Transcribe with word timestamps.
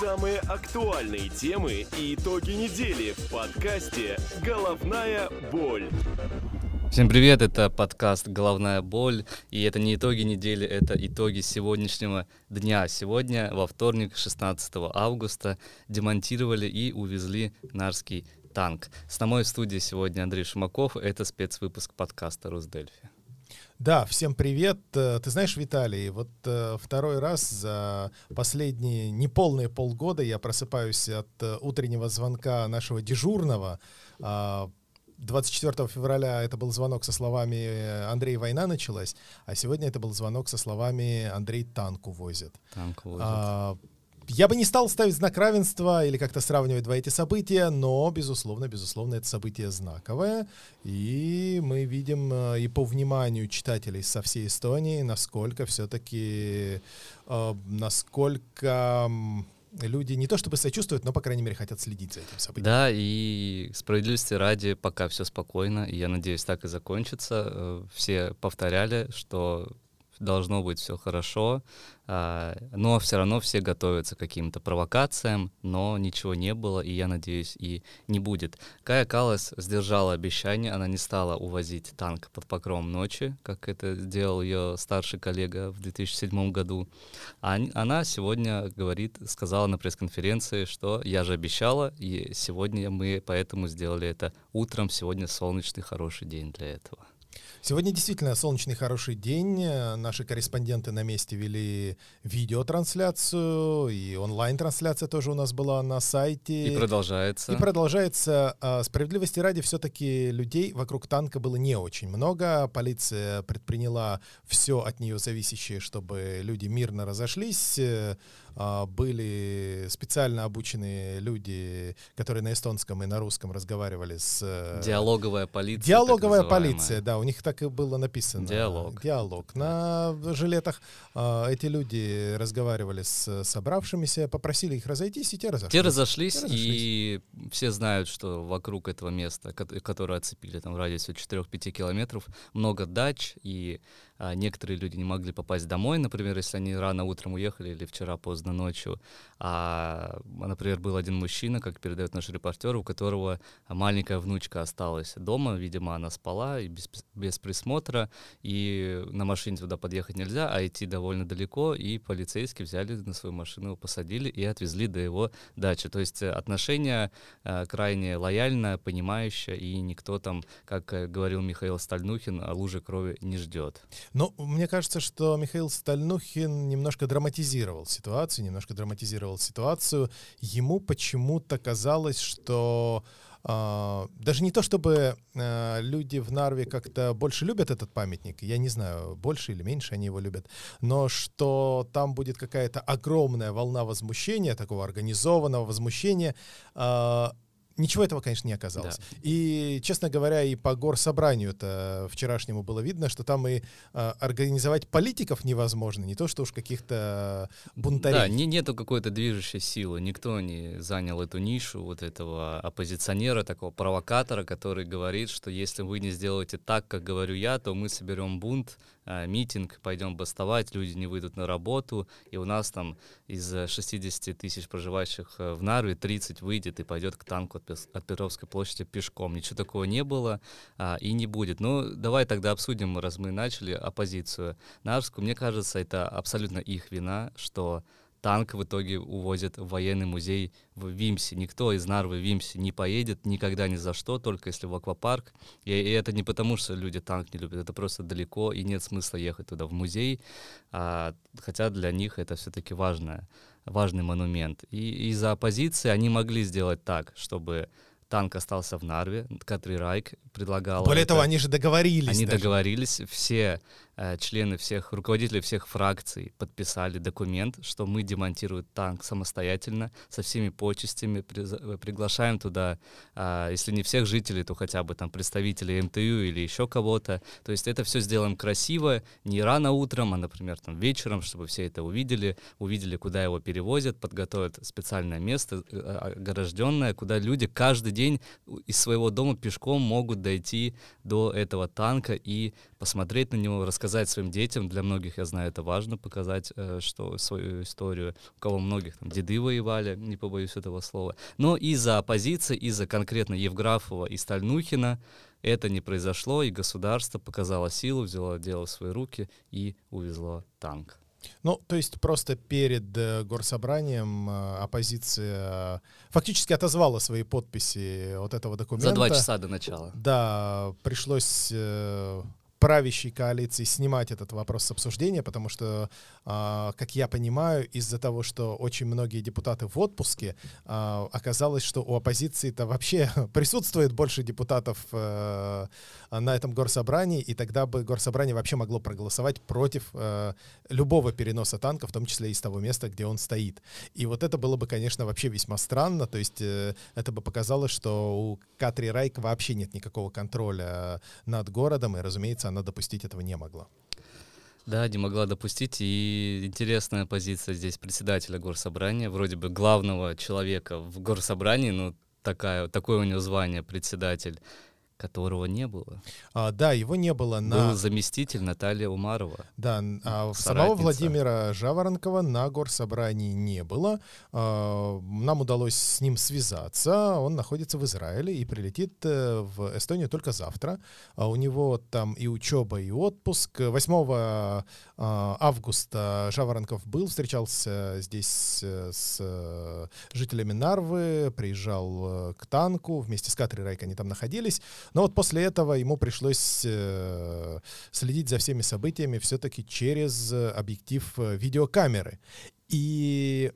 Самые 0.00 0.38
актуальные 0.40 1.30
темы 1.30 1.86
и 1.98 2.14
итоги 2.14 2.50
недели 2.50 3.12
в 3.12 3.30
подкасте 3.30 4.18
«Головная 4.44 5.30
боль». 5.50 5.88
Всем 6.92 7.08
привет, 7.08 7.42
это 7.42 7.70
подкаст 7.70 8.28
«Головная 8.28 8.82
боль», 8.82 9.24
и 9.50 9.62
это 9.62 9.78
не 9.78 9.96
итоги 9.96 10.20
недели, 10.20 10.66
это 10.66 10.94
итоги 10.94 11.40
сегодняшнего 11.40 12.26
дня. 12.48 12.88
Сегодня, 12.88 13.50
во 13.52 13.66
вторник, 13.66 14.16
16 14.16 14.72
августа, 14.94 15.58
демонтировали 15.88 16.66
и 16.66 16.92
увезли 16.92 17.52
Нарский 17.72 18.26
танк. 18.54 18.88
С 19.08 19.18
нами 19.18 19.42
в 19.42 19.48
студии 19.48 19.78
сегодня 19.78 20.22
Андрей 20.22 20.44
Шумаков, 20.44 20.96
это 20.96 21.24
спецвыпуск 21.24 21.92
подкаста 21.94 22.50
«Русдельфи». 22.50 23.15
Да, 23.78 24.06
всем 24.06 24.34
привет. 24.34 24.78
Э, 24.94 25.20
ты 25.22 25.30
знаешь, 25.30 25.56
Виталий, 25.56 26.08
вот 26.08 26.30
э, 26.44 26.78
второй 26.80 27.18
раз 27.18 27.50
за 27.50 28.10
последние 28.34 29.10
неполные 29.10 29.68
полгода 29.68 30.22
я 30.22 30.38
просыпаюсь 30.38 31.10
от 31.10 31.28
э, 31.40 31.58
утреннего 31.60 32.08
звонка 32.08 32.66
нашего 32.68 33.02
дежурного. 33.02 33.78
24 34.18 35.74
а, 35.78 35.88
февраля 35.88 36.42
это 36.42 36.56
был 36.56 36.72
звонок 36.72 37.04
со 37.04 37.12
словами 37.12 38.04
«Андрей, 38.10 38.36
война 38.36 38.66
началась», 38.66 39.14
а 39.44 39.54
сегодня 39.54 39.88
это 39.88 39.98
был 39.98 40.12
звонок 40.12 40.48
со 40.48 40.56
словами 40.56 41.26
«Андрей, 41.26 41.64
танк 41.64 42.06
увозит». 42.06 42.54
Танк 42.74 43.04
увозит. 43.04 43.26
А, 43.26 43.76
я 44.28 44.48
бы 44.48 44.56
не 44.56 44.64
стал 44.64 44.88
ставить 44.88 45.14
знак 45.14 45.36
равенства 45.36 46.04
или 46.04 46.16
как-то 46.18 46.40
сравнивать 46.40 46.84
два 46.84 46.96
эти 46.96 47.08
события, 47.08 47.70
но, 47.70 48.10
безусловно, 48.10 48.68
безусловно, 48.68 49.16
это 49.16 49.26
событие 49.26 49.70
знаковое. 49.70 50.46
И 50.84 51.60
мы 51.62 51.84
видим 51.84 52.32
э, 52.32 52.60
и 52.60 52.68
по 52.68 52.84
вниманию 52.84 53.48
читателей 53.48 54.02
со 54.02 54.22
всей 54.22 54.46
Эстонии, 54.46 55.02
насколько 55.02 55.66
все-таки, 55.66 56.80
э, 57.26 57.54
насколько 57.66 59.10
люди 59.82 60.14
не 60.14 60.26
то 60.26 60.38
чтобы 60.38 60.56
сочувствуют, 60.56 61.04
но, 61.04 61.12
по 61.12 61.20
крайней 61.20 61.42
мере, 61.42 61.54
хотят 61.54 61.80
следить 61.80 62.14
за 62.14 62.20
этим 62.20 62.38
событием. 62.38 62.64
Да, 62.64 62.88
и 62.90 63.70
справедливости 63.74 64.34
ради, 64.34 64.74
пока 64.74 65.08
все 65.08 65.24
спокойно, 65.24 65.84
и 65.84 65.96
я 65.96 66.08
надеюсь, 66.08 66.44
так 66.44 66.64
и 66.64 66.68
закончится. 66.68 67.48
Э, 67.50 67.84
все 67.94 68.34
повторяли, 68.40 69.08
что 69.10 69.68
должно 70.18 70.62
быть 70.62 70.78
все 70.78 70.96
хорошо, 70.96 71.62
а, 72.08 72.56
но 72.72 72.98
все 72.98 73.16
равно 73.16 73.40
все 73.40 73.60
готовятся 73.60 74.14
к 74.14 74.18
каким-то 74.18 74.60
провокациям, 74.60 75.50
но 75.62 75.98
ничего 75.98 76.34
не 76.34 76.54
было, 76.54 76.80
и 76.80 76.92
я 76.92 77.08
надеюсь, 77.08 77.56
и 77.58 77.82
не 78.06 78.20
будет. 78.20 78.58
Кая 78.84 79.04
Калас 79.04 79.52
сдержала 79.56 80.12
обещание, 80.12 80.72
она 80.72 80.86
не 80.86 80.98
стала 80.98 81.36
увозить 81.36 81.92
танк 81.96 82.30
под 82.30 82.46
покровом 82.46 82.92
ночи, 82.92 83.36
как 83.42 83.68
это 83.68 83.96
сделал 83.96 84.40
ее 84.40 84.76
старший 84.78 85.18
коллега 85.18 85.70
в 85.70 85.80
2007 85.80 86.52
году. 86.52 86.88
А 87.40 87.58
она 87.74 88.04
сегодня 88.04 88.68
говорит, 88.76 89.18
сказала 89.26 89.66
на 89.66 89.78
пресс-конференции, 89.78 90.64
что 90.64 91.02
я 91.04 91.24
же 91.24 91.32
обещала, 91.32 91.92
и 91.98 92.32
сегодня 92.34 92.90
мы 92.90 93.22
поэтому 93.24 93.66
сделали 93.66 94.06
это 94.06 94.32
утром, 94.52 94.90
сегодня 94.90 95.26
солнечный 95.26 95.82
хороший 95.82 96.28
день 96.28 96.52
для 96.52 96.68
этого. 96.68 97.06
Сегодня 97.62 97.92
действительно 97.92 98.34
солнечный 98.34 98.74
хороший 98.74 99.14
день. 99.14 99.64
Наши 99.96 100.24
корреспонденты 100.24 100.92
на 100.92 101.02
месте 101.02 101.36
вели 101.36 101.96
видеотрансляцию, 102.22 103.88
и 103.88 104.16
онлайн-трансляция 104.16 105.08
тоже 105.08 105.30
у 105.30 105.34
нас 105.34 105.52
была 105.52 105.82
на 105.82 106.00
сайте. 106.00 106.74
И 106.74 106.76
продолжается. 106.76 107.52
И 107.52 107.56
продолжается. 107.56 108.56
А, 108.60 108.82
справедливости 108.84 109.40
ради, 109.40 109.62
все-таки 109.62 110.30
людей 110.30 110.72
вокруг 110.72 111.06
танка 111.06 111.40
было 111.40 111.56
не 111.56 111.76
очень 111.76 112.08
много. 112.08 112.68
Полиция 112.68 113.42
предприняла 113.42 114.20
все 114.44 114.80
от 114.80 115.00
нее 115.00 115.18
зависящее, 115.18 115.80
чтобы 115.80 116.40
люди 116.42 116.66
мирно 116.66 117.04
разошлись. 117.04 117.80
А, 118.56 118.86
были 118.86 119.86
специально 119.88 120.44
обученные 120.44 121.20
люди, 121.20 121.94
которые 122.14 122.42
на 122.42 122.52
эстонском 122.54 123.02
и 123.02 123.06
на 123.06 123.18
русском 123.18 123.52
разговаривали 123.52 124.16
с... 124.16 124.40
Э, 124.42 124.80
Диалоговая 124.82 125.46
полиция. 125.46 125.86
Диалоговая 125.86 126.42
полиция, 126.42 127.02
да, 127.02 127.18
у 127.18 127.22
них 127.22 127.42
так 127.42 127.60
и 127.62 127.66
было 127.66 127.98
написано. 127.98 128.46
Диалог. 128.46 129.02
Диалог. 129.02 129.54
На 129.54 130.16
жилетах 130.32 130.80
а, 131.14 131.48
эти 131.50 131.66
люди 131.66 132.34
разговаривали 132.36 133.02
с 133.02 133.44
собравшимися, 133.44 134.28
попросили 134.28 134.76
их 134.76 134.86
разойтись, 134.86 135.34
и 135.34 135.38
те 135.38 135.50
разошлись. 135.50 135.72
Те 135.72 135.80
разошлись, 135.82 136.34
те 136.34 136.44
разошлись. 136.46 136.60
и 136.62 137.20
все 137.52 137.70
знают, 137.70 138.08
что 138.08 138.44
вокруг 138.44 138.88
этого 138.88 139.10
места, 139.10 139.52
которое 139.52 140.18
оцепили 140.18 140.60
там 140.60 140.72
в 140.72 140.78
радиусе 140.78 141.12
4-5 141.12 141.70
километров, 141.72 142.26
много 142.54 142.86
дач, 142.86 143.34
и 143.42 143.80
некоторые 144.34 144.78
люди 144.78 144.96
не 144.96 145.04
могли 145.04 145.32
попасть 145.32 145.68
домой, 145.68 145.98
например, 145.98 146.36
если 146.36 146.56
они 146.56 146.76
рано 146.76 147.04
утром 147.04 147.34
уехали 147.34 147.70
или 147.70 147.84
вчера 147.84 148.16
поздно 148.16 148.52
ночью. 148.52 149.00
А, 149.38 150.20
например, 150.24 150.80
был 150.80 150.96
один 150.96 151.16
мужчина, 151.16 151.60
как 151.60 151.80
передает 151.80 152.14
наш 152.14 152.28
репортер, 152.28 152.76
у 152.76 152.82
которого 152.82 153.40
маленькая 153.68 154.18
внучка 154.18 154.62
осталась 154.62 155.14
дома, 155.16 155.54
видимо, 155.54 155.94
она 155.94 156.10
спала 156.10 156.60
и 156.60 156.68
без, 156.68 156.88
без 157.14 157.38
присмотра, 157.38 158.10
и 158.42 159.04
на 159.10 159.24
машине 159.24 159.56
туда 159.56 159.76
подъехать 159.76 160.16
нельзя, 160.16 160.48
а 160.48 160.66
идти 160.66 160.86
довольно 160.86 161.26
далеко, 161.26 161.74
и 161.74 161.98
полицейские 161.98 162.66
взяли 162.66 162.94
на 162.94 163.12
свою 163.12 163.32
машину, 163.34 163.66
его 163.66 163.76
посадили 163.76 164.28
и 164.28 164.44
отвезли 164.44 164.86
до 164.86 165.00
его 165.00 165.30
дачи. 165.56 165.88
То 165.88 166.00
есть 166.00 166.22
отношения 166.22 167.10
а, 167.44 167.66
крайне 167.66 168.16
лояльно, 168.16 168.78
понимающее, 168.78 169.58
и 169.58 169.80
никто 169.80 170.18
там, 170.18 170.42
как 170.64 170.92
э, 170.92 171.06
говорил 171.06 171.40
Михаил 171.40 171.78
Стальнухин, 171.78 172.42
лужи 172.52 172.80
крови 172.80 173.16
не 173.20 173.38
ждет. 173.38 173.82
Но 174.12 174.34
мне 174.38 174.66
кажется, 174.66 175.00
что 175.00 175.36
Михаил 175.36 175.70
Стальнухин 175.70 176.68
немножко 176.68 177.06
драматизировал 177.06 177.86
ситуацию, 177.86 178.44
немножко 178.44 178.74
драматизировал 178.74 179.38
ситуацию. 179.38 180.10
Ему 180.40 180.80
почему-то 180.80 181.58
казалось, 181.58 182.18
что 182.18 183.04
Uh, 183.46 184.10
даже 184.18 184.42
не 184.42 184.50
то, 184.50 184.60
чтобы 184.60 185.16
uh, 185.36 185.80
люди 185.80 186.18
в 186.18 186.32
Нарве 186.32 186.64
как-то 186.64 187.14
больше 187.14 187.44
любят 187.44 187.70
этот 187.70 187.92
памятник, 187.92 188.42
я 188.42 188.58
не 188.58 188.68
знаю, 188.68 189.14
больше 189.14 189.52
или 189.52 189.62
меньше 189.62 189.94
они 189.94 190.06
его 190.06 190.18
любят, 190.18 190.48
но 190.80 191.08
что 191.08 191.88
там 191.92 192.14
будет 192.14 192.38
какая-то 192.38 192.80
огромная 192.80 193.52
волна 193.52 193.84
возмущения, 193.84 194.56
такого 194.56 194.82
организованного 194.82 195.64
возмущения, 195.64 196.34
uh, 196.74 197.32
Ничего 197.76 198.04
этого, 198.04 198.20
конечно, 198.20 198.48
не 198.48 198.54
оказалось. 198.54 198.96
Да. 198.98 199.04
И, 199.22 199.80
честно 199.82 200.08
говоря, 200.08 200.42
и 200.42 200.54
по 200.54 200.74
горсобранию 200.74 201.50
это 201.50 202.08
вчерашнему 202.10 202.62
было 202.62 202.80
видно, 202.80 203.08
что 203.08 203.22
там 203.22 203.46
и 203.46 203.60
э, 203.92 204.12
организовать 204.18 204.88
политиков 204.88 205.44
невозможно, 205.44 206.04
не 206.04 206.14
то 206.14 206.26
что 206.26 206.42
уж 206.42 206.52
каких-то 206.52 207.50
бунтарей. 207.74 208.18
Да, 208.18 208.28
не, 208.28 208.46
нету 208.46 208.74
какой-то 208.74 209.10
движущей 209.10 209.60
силы, 209.60 210.00
никто 210.00 210.40
не 210.40 210.80
занял 210.80 211.20
эту 211.20 211.38
нишу 211.38 211.82
вот 211.82 212.02
этого 212.02 212.60
оппозиционера, 212.60 213.42
такого 213.42 213.70
провокатора, 213.70 214.44
который 214.44 214.86
говорит, 214.86 215.28
что 215.28 215.50
если 215.50 215.82
вы 215.82 216.00
не 216.00 216.10
сделаете 216.10 216.58
так, 216.58 216.88
как 216.88 217.02
говорю 217.02 217.34
я, 217.34 217.58
то 217.58 217.74
мы 217.74 217.88
соберем 217.88 218.40
бунт, 218.40 218.78
митинг, 219.06 219.80
пойдем 219.82 220.16
бастовать, 220.16 220.74
люди 220.74 220.92
не 220.94 221.06
выйдут 221.06 221.36
на 221.36 221.46
работу, 221.46 222.08
и 222.30 222.36
у 222.36 222.44
нас 222.44 222.70
там 222.70 222.96
из 223.26 223.50
60 223.68 224.36
тысяч 224.36 224.68
проживающих 224.68 225.34
э, 225.38 225.54
в 225.54 225.62
Нарве 225.62 225.94
30 225.94 226.42
выйдет 226.42 226.80
и 226.80 226.84
пойдет 226.84 227.16
к 227.16 227.24
танку 227.24 227.58
от 227.58 228.06
Петровской 228.06 228.48
площади 228.48 228.84
пешком. 228.84 229.34
Ничего 229.34 229.56
такого 229.56 229.84
не 229.84 230.04
было 230.04 230.40
а, 230.78 230.96
и 231.00 231.12
не 231.12 231.26
будет. 231.26 231.60
Ну, 231.60 231.94
давай 231.94 232.24
тогда 232.24 232.50
обсудим, 232.50 232.98
раз 232.98 233.18
мы 233.18 233.30
начали, 233.30 233.72
оппозицию 233.72 234.56
Нарвскую. 234.82 235.24
Мне 235.24 235.34
кажется, 235.34 235.78
это 235.78 236.08
абсолютно 236.08 236.58
их 236.58 236.90
вина, 236.90 237.32
что 237.36 237.82
танк 238.26 238.54
в 238.54 238.64
итоге 238.64 238.98
увозят 238.98 239.56
в 239.56 239.68
военный 239.68 240.06
музей 240.06 240.52
в 240.74 240.88
Вимсе. 240.88 241.36
Никто 241.36 241.72
из 241.72 241.86
Нарвы 241.86 242.16
в 242.16 242.22
Вимсе 242.22 242.58
не 242.58 242.72
поедет 242.72 243.24
никогда 243.24 243.68
ни 243.68 243.76
за 243.76 243.92
что, 243.94 244.18
только 244.18 244.48
если 244.48 244.66
в 244.66 244.74
аквапарк. 244.74 245.32
И, 245.64 245.70
и 245.70 245.90
это 245.90 246.10
не 246.10 246.24
потому, 246.24 246.56
что 246.56 246.74
люди 246.74 246.98
танк 246.98 247.32
не 247.32 247.38
любят, 247.38 247.60
это 247.60 247.72
просто 247.72 248.02
далеко, 248.02 248.52
и 248.52 248.64
нет 248.64 248.82
смысла 248.82 249.18
ехать 249.18 249.46
туда 249.46 249.66
в 249.66 249.72
музей. 249.72 250.20
А, 250.72 251.14
хотя 251.40 251.70
для 251.70 251.92
них 251.92 252.18
это 252.18 252.34
все-таки 252.34 252.74
важное 252.74 253.28
важный 253.64 254.02
монумент. 254.02 254.64
И 254.72 255.10
из-за 255.10 255.30
оппозиции 255.30 255.88
они 255.88 256.08
могли 256.08 256.42
сделать 256.42 256.82
так, 256.82 257.12
чтобы 257.14 257.68
танк 258.08 258.34
остался 258.34 258.76
в 258.76 258.82
Нарве, 258.82 259.26
Катри 259.44 259.76
Райк 259.76 260.14
предлагал. 260.32 260.84
Более 260.84 261.02
это. 261.02 261.10
того, 261.10 261.20
они 261.20 261.38
же 261.38 261.48
договорились. 261.48 262.08
Они 262.08 262.26
даже. 262.26 262.38
договорились, 262.38 263.02
все 263.08 263.60
члены 264.18 264.56
всех, 264.58 264.92
руководители 264.92 265.40
всех 265.40 265.66
фракций 265.66 266.32
подписали 266.38 266.98
документ, 266.98 267.58
что 267.62 267.86
мы 267.86 268.02
демонтируем 268.02 268.66
танк 268.74 269.02
самостоятельно, 269.04 269.90
со 270.08 270.22
всеми 270.22 270.50
почестями, 270.50 271.24
э, 271.34 271.78
приглашаем 271.78 272.38
туда, 272.38 272.78
а, 273.14 273.50
если 273.50 273.72
не 273.72 273.82
всех 273.82 274.06
жителей, 274.06 274.44
то 274.44 274.54
хотя 274.54 274.82
бы 274.82 274.94
там 274.94 275.08
представителей 275.08 275.80
МТУ 275.80 276.00
или 276.00 276.40
еще 276.40 276.68
кого-то. 276.68 277.22
То 277.42 277.52
есть 277.52 277.66
это 277.66 277.84
все 277.84 278.00
сделаем 278.00 278.36
красиво, 278.36 279.02
не 279.24 279.42
рано 279.42 279.72
утром, 279.72 280.12
а, 280.12 280.16
например, 280.18 280.60
там 280.60 280.78
вечером, 280.78 281.22
чтобы 281.22 281.46
все 281.46 281.66
это 281.66 281.82
увидели, 281.82 282.36
увидели, 282.58 282.96
куда 282.96 283.24
его 283.24 283.40
перевозят, 283.40 283.98
подготовят 283.98 284.58
специальное 284.62 285.18
место, 285.18 285.62
э, 285.70 286.12
огражденное, 286.16 286.92
куда 286.92 287.18
люди 287.18 287.46
каждый 287.46 287.92
день 287.92 288.20
из 288.66 288.76
своего 288.76 289.10
дома 289.10 289.36
пешком 289.36 289.80
могут 289.80 290.20
дойти 290.20 290.74
до 291.02 291.32
этого 291.32 291.66
танка 291.66 292.12
и 292.14 292.52
посмотреть 292.78 293.32
на 293.32 293.36
него, 293.36 293.64
рассказать 293.64 293.85
показать 293.86 294.08
своим 294.08 294.32
детям, 294.32 294.68
для 294.68 294.82
многих, 294.82 295.18
я 295.18 295.24
знаю, 295.24 295.48
это 295.48 295.62
важно, 295.62 295.96
показать 295.96 296.52
э, 296.56 296.80
что, 296.80 297.18
свою 297.18 297.62
историю, 297.62 298.16
у 298.36 298.40
кого 298.40 298.58
многих 298.58 298.96
там 298.96 299.10
деды 299.10 299.40
воевали, 299.40 299.94
не 299.94 300.16
побоюсь 300.16 300.56
этого 300.56 300.80
слова. 300.80 301.14
Но 301.38 301.56
из-за 301.56 301.98
оппозиции, 301.98 302.56
из-за 302.56 302.88
конкретно 302.88 303.34
Евграфова 303.34 304.06
и 304.06 304.16
Стальнухина 304.16 304.98
это 305.42 305.68
не 305.68 305.80
произошло, 305.80 306.42
и 306.42 306.50
государство 306.50 307.20
показало 307.20 307.70
силу, 307.70 308.02
взяло 308.02 308.40
дело 308.40 308.66
в 308.66 308.70
свои 308.70 308.90
руки 308.90 309.28
и 309.52 309.76
увезло 309.90 310.42
танк. 310.58 310.98
Ну, 311.44 311.60
то 311.68 311.76
есть 311.76 312.00
просто 312.00 312.34
перед 312.34 312.96
э, 312.96 313.22
горсобранием 313.22 314.28
э, 314.28 314.56
оппозиция 314.64 315.80
фактически 316.10 316.54
отозвала 316.54 316.98
свои 316.98 317.22
подписи 317.22 318.16
от 318.16 318.34
этого 318.34 318.56
документа. 318.56 318.88
За 318.88 318.94
два 318.94 319.10
часа 319.10 319.38
до 319.38 319.46
начала. 319.46 319.92
Да, 319.94 320.74
пришлось 320.82 321.50
э, 321.52 322.22
правящей 322.58 323.10
коалиции 323.10 323.64
снимать 323.64 324.10
этот 324.10 324.32
вопрос 324.32 324.64
с 324.64 324.70
обсуждения, 324.70 325.22
потому 325.22 325.48
что, 325.48 325.88
э, 326.24 326.72
как 326.76 326.96
я 326.96 327.08
понимаю, 327.08 327.68
из-за 327.68 327.98
того, 327.98 328.22
что 328.22 328.56
очень 328.56 328.86
многие 328.86 329.20
депутаты 329.20 329.66
в 329.66 329.78
отпуске, 329.78 330.34
э, 330.64 331.08
оказалось, 331.12 331.62
что 331.62 331.82
у 331.82 331.94
оппозиции-то 331.94 332.66
вообще 332.66 333.10
присутствует 333.32 333.92
больше 333.92 334.22
депутатов 334.22 334.78
э, 334.92 335.66
на 336.10 336.36
этом 336.36 336.54
горсобрании, 336.54 337.20
и 337.20 337.34
тогда 337.34 337.66
бы 337.66 337.84
горсобрание 337.84 338.34
вообще 338.34 338.56
могло 338.56 338.80
проголосовать 338.80 339.40
против 339.42 339.90
э, 339.94 340.32
любого 340.70 341.12
переноса 341.12 341.58
танка, 341.58 341.86
в 341.86 341.92
том 341.92 342.06
числе 342.06 342.30
из 342.30 342.40
того 342.40 342.60
места, 342.60 342.88
где 342.88 343.06
он 343.06 343.18
стоит. 343.18 343.62
И 343.94 344.06
вот 344.06 344.22
это 344.22 344.38
было 344.38 344.56
бы, 344.56 344.66
конечно, 344.66 345.04
вообще 345.04 345.28
весьма 345.28 345.56
странно, 345.56 346.06
то 346.06 346.18
есть 346.18 346.40
э, 346.40 346.74
это 346.94 347.12
бы 347.12 347.20
показало, 347.22 347.68
что 347.68 348.16
у 348.16 348.38
Катри 348.58 348.90
Райк 348.90 349.18
вообще 349.18 349.54
нет 349.54 349.74
никакого 349.74 350.10
контроля 350.10 351.00
над 351.26 351.50
городом, 351.50 351.96
и, 351.96 352.00
разумеется, 352.00 352.50
она 352.56 352.62
допустить 352.62 353.04
этого 353.04 353.20
не 353.20 353.36
могла. 353.36 353.68
Да, 354.64 354.88
не 354.88 354.98
могла 354.98 355.26
допустить. 355.26 355.76
И 355.80 356.42
интересная 356.44 357.06
позиция 357.06 357.54
здесь 357.54 357.78
председателя 357.78 358.38
горсобрания, 358.38 359.10
вроде 359.10 359.36
бы 359.36 359.48
главного 359.48 360.16
человека 360.16 360.78
в 360.78 361.00
горсобрании, 361.00 361.70
но 361.70 361.94
такая, 362.22 362.66
такое 362.68 362.98
у 362.98 363.04
него 363.04 363.20
звание 363.20 363.62
председатель 363.62 364.40
которого 364.96 365.44
не 365.44 365.66
было. 365.66 366.02
А, 366.32 366.52
да, 366.52 366.72
его 366.72 366.96
не 366.96 367.12
было 367.14 367.40
на... 367.40 367.68
Был 367.68 367.74
заместитель 367.74 368.42
Наталья 368.42 368.88
Умарова. 368.88 369.46
Да, 369.56 369.82
а 370.04 370.32
самого 370.34 370.74
Владимира 370.74 371.52
Жаворонкова 371.52 372.22
на 372.22 372.48
горсобрании 372.50 373.32
не 373.32 373.62
было. 373.64 374.00
А, 374.32 375.00
нам 375.00 375.40
удалось 375.40 375.74
с 375.74 376.00
ним 376.00 376.16
связаться. 376.16 377.18
Он 377.18 377.34
находится 377.34 377.78
в 377.78 377.84
Израиле 377.84 378.34
и 378.34 378.44
прилетит 378.44 378.94
э, 379.04 379.40
в 379.40 379.76
Эстонию 379.76 380.08
только 380.08 380.32
завтра. 380.32 380.80
А 381.14 381.28
у 381.28 381.36
него 381.36 381.78
там 381.90 382.14
и 382.14 382.26
учеба, 382.26 382.80
и 382.80 382.90
отпуск. 382.90 383.60
8 383.60 383.92
а, 383.96 384.64
августа 385.40 386.30
Жаворонков 386.32 386.86
был, 386.86 387.08
встречался 387.08 387.96
здесь 388.00 388.60
э, 388.62 388.90
с 388.92 389.18
э, 389.20 389.86
жителями 390.12 390.52
Нарвы, 390.52 391.32
приезжал 391.36 392.34
к 392.34 392.46
танку, 392.46 393.00
вместе 393.00 393.30
с 393.30 393.34
Катрой 393.34 393.64
Райк 393.64 393.82
они 393.82 393.94
там 393.94 394.08
находились. 394.08 394.62
Но 394.94 395.02
вот 395.02 395.14
после 395.14 395.44
этого 395.44 395.74
ему 395.74 395.96
пришлось 395.96 396.62
э, 396.64 397.58
следить 397.90 398.28
за 398.28 398.38
всеми 398.38 398.62
событиями 398.62 399.18
все-таки 399.18 399.64
через 399.64 400.32
объектив 400.32 401.12
э, 401.18 401.36
видеокамеры. 401.36 402.18
И 402.68 403.52